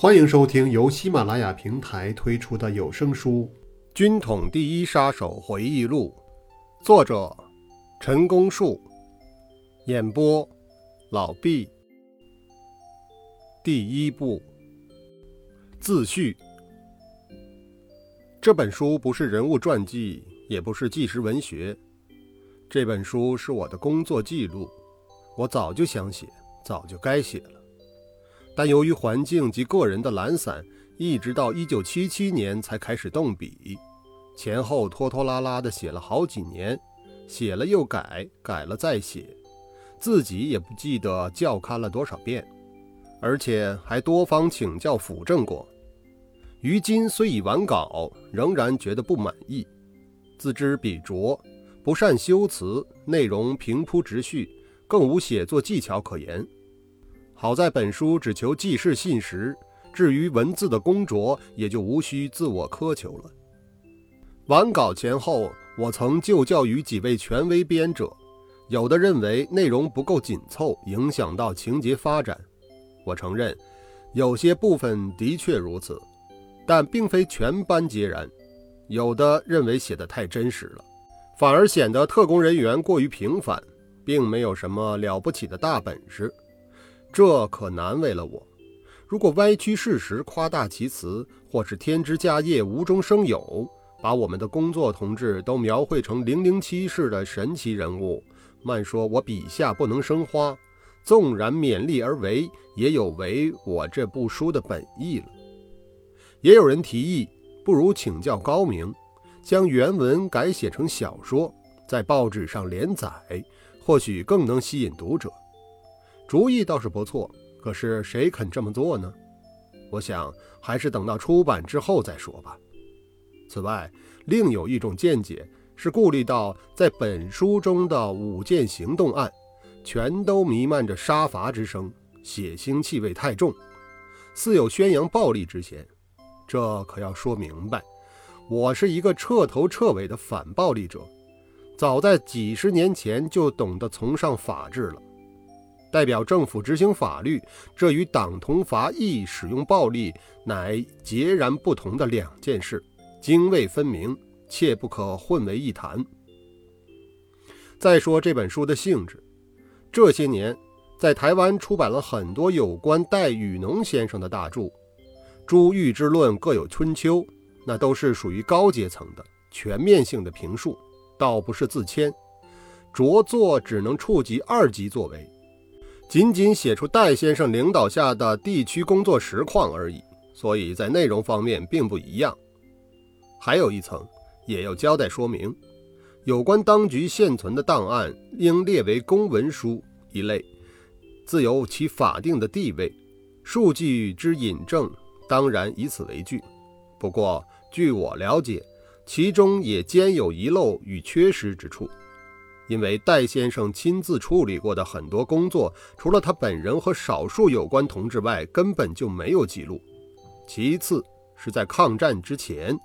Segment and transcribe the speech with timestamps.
[0.00, 3.50] 欢迎收听由喜马拉雅平台推出的有声书
[3.92, 6.14] 《军统第一杀手回忆录》，
[6.84, 7.36] 作者
[8.00, 8.80] 陈功树，
[9.86, 10.48] 演播
[11.10, 11.68] 老毕。
[13.64, 14.40] 第一部
[15.80, 16.36] 自序。
[18.40, 21.76] 这本书不是人物传记，也不是纪实文学，
[22.70, 24.70] 这本书是我的工作记录。
[25.36, 26.28] 我早就想写，
[26.64, 27.57] 早就该写了。
[28.58, 30.64] 但由于环境及个人的懒散，
[30.96, 33.78] 一直到一九七七年才开始动笔，
[34.36, 36.76] 前后拖拖拉拉地写了好几年，
[37.28, 39.26] 写了又改，改了再写，
[40.00, 42.44] 自己也不记得校勘了多少遍，
[43.20, 45.64] 而且还多方请教辅正过。
[46.60, 49.64] 于今虽已完稿，仍然觉得不满意，
[50.36, 51.40] 自知笔拙，
[51.84, 54.50] 不善修辞，内容平铺直叙，
[54.88, 56.44] 更无写作技巧可言。
[57.40, 59.56] 好在本书只求记事信实，
[59.92, 63.30] 至于文字的工拙，也就无需自我苛求了。
[64.46, 68.12] 完稿前后，我曾就教于几位权威编者，
[68.66, 72.36] 有的认为内容不够紧凑，影响到情节发展。
[73.06, 73.56] 我承认，
[74.14, 75.96] 有些部分的确如此，
[76.66, 78.28] 但并非全班皆然。
[78.88, 80.84] 有的认为写得太真实了，
[81.38, 83.62] 反而显得特工人员过于平凡，
[84.04, 86.28] 并没有什么了不起的大本事。
[87.12, 88.46] 这可难为了我。
[89.06, 93.66] 如果歪曲事实、夸大其词，或是添枝加叶、无中生有，
[94.02, 98.22] 把我们的工作同志都描绘成零零七式的神奇人物，
[98.62, 100.56] 慢说我笔下不能生花。
[101.02, 105.26] 纵然勉力而为，也有违我这部书的本意了。
[106.42, 107.26] 也有人提议，
[107.64, 108.94] 不如请教高明，
[109.42, 111.50] 将原文改写成小说，
[111.88, 113.10] 在报纸上连载，
[113.82, 115.32] 或许更能吸引读者。
[116.28, 119.10] 主意倒是不错，可是谁肯这么做呢？
[119.90, 122.54] 我想还是等到出版之后再说吧。
[123.48, 123.90] 此外，
[124.26, 129.32] 另有一种见解是顾虑到在本书中的五件行动案，
[129.82, 131.90] 全都弥漫着杀伐之声，
[132.22, 133.50] 血腥气味太重，
[134.34, 135.86] 似有宣扬暴力之嫌。
[136.46, 137.82] 这可要说明白，
[138.50, 141.00] 我是一个彻头彻尾的反暴力者，
[141.78, 145.02] 早在几十年前就懂得崇尚法治了。
[145.90, 147.40] 代表政府执行法律，
[147.74, 150.12] 这与党同伐异、使用暴力
[150.44, 152.82] 乃截然不同的两件事，
[153.20, 154.16] 泾渭分明，
[154.48, 156.04] 切不可混为一谈。
[157.78, 159.22] 再说这本书的性质，
[159.90, 160.56] 这些年
[160.98, 164.70] 在台湾出版了很多有关戴雨农先生的大著，
[165.46, 167.24] 诸欲之论各有春秋，
[167.64, 170.76] 那都是属于高阶层的全面性的评述，
[171.16, 172.12] 倒不是自谦，
[172.92, 175.26] 着作只能触及二级作为。
[176.08, 180.00] 仅仅写出戴先生领导下的地区工作实况而已，
[180.32, 182.34] 所以在内容方面并不一样。
[183.38, 184.02] 还有一层，
[184.46, 185.54] 也要交代说明：
[186.24, 190.42] 有关当局现存的档案，应列为公文书一类，
[191.26, 192.90] 自有其法定的地位。
[193.44, 194.90] 数据之引证，
[195.28, 196.40] 当然以此为据。
[196.98, 198.62] 不过，据我了解，
[199.04, 201.88] 其中也兼有遗漏与缺失之处。
[202.68, 209.80] 因为戴先生亲自处理过的很多工作，除了他本人和少数有关同志外，根本就没有记录。
[210.46, 211.02] 其次
[211.36, 212.78] 是在抗战之前，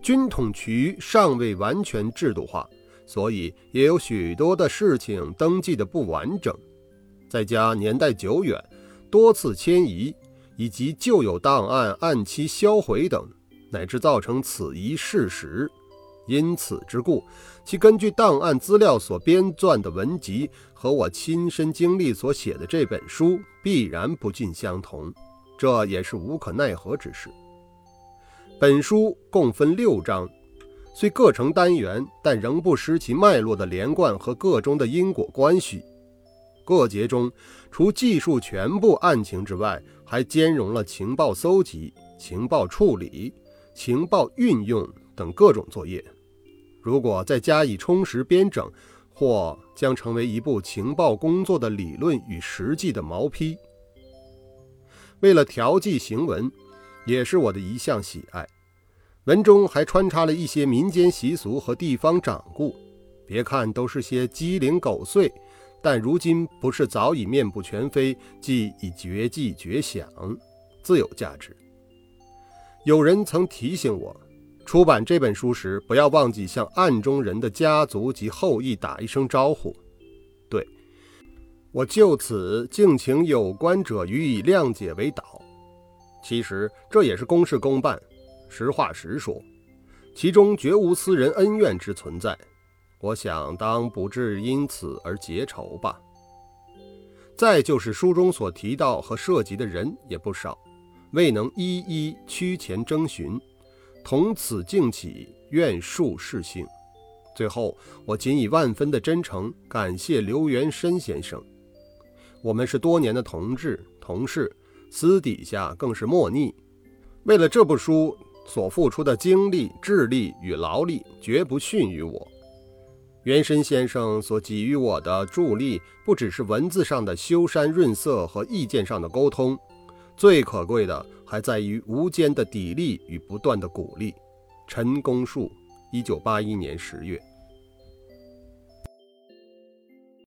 [0.00, 2.68] 军统局尚未完全制度化，
[3.06, 6.54] 所以也有许多的事情登记的不完整。
[7.28, 8.62] 再加年代久远，
[9.10, 10.14] 多次迁移，
[10.56, 13.26] 以及旧有档案按期销毁等，
[13.70, 15.70] 乃至造成此一事实。
[16.32, 17.22] 因此之故，
[17.62, 25.12] 其根据档案资料所编撰的文集和我亲身经历所写的这本书必然不尽相同，
[25.58, 27.28] 这也是无可奈何之事。
[28.58, 30.26] 本书共分六章，
[30.94, 35.82] 虽各成单元，但仍不失其脉络的连贯和个中的因果关系。
[36.64, 37.30] 各节中，
[37.70, 43.34] 除记述全部案情之外，还兼容了情报搜集、情报处理、
[43.74, 44.88] 情报运用。
[45.14, 46.02] 等各种作业，
[46.82, 48.70] 如果再加以充实编整，
[49.14, 53.56] 或将成为一部情报工作的理论与实际的毛坯。
[55.20, 56.50] 为了调剂行文，
[57.06, 58.44] 也是我的一项喜爱。
[59.26, 62.74] 文中还穿插了一些民间习俗和地方掌故，
[63.24, 65.32] 别看都是些鸡零狗碎，
[65.80, 70.08] 但如今不是早已面目全非，即已绝迹绝响，
[70.82, 71.56] 自有价值。
[72.84, 74.20] 有人曾提醒我。
[74.64, 79.74] 出版这本书时，不要忘记向案中人的家族及后裔打一声招呼。
[80.48, 80.66] 对
[81.72, 85.24] 我就此敬请有关者予以谅解为导。
[86.22, 88.00] 其实这也是公事公办，
[88.48, 89.42] 实话实说，
[90.14, 92.38] 其中绝无私人恩怨之存在。
[93.00, 96.00] 我想当不至因此而结仇吧。
[97.36, 100.56] 再就是书中所提到和涉及的人也不少，
[101.12, 103.40] 未能一一趋前征询，
[104.04, 106.66] 同此敬起，愿恕世幸。
[107.34, 111.42] 最后，我仅以万分的真诚感谢刘元申先生。
[112.42, 114.54] 我们是多年的同志同事，
[114.90, 116.54] 私底下更是莫逆。
[117.24, 122.28] 为了这部书所付出的精力、智力与劳力，绝不逊于我。
[123.22, 129.56] 元申先生所给予我的助力，不只是文字上的修删润色和意见上的沟通，
[130.16, 134.14] 最可贵的还在于无间的砥砺与不断的鼓励。
[134.68, 135.50] 陈公树，
[135.92, 137.20] 一九八一年十月。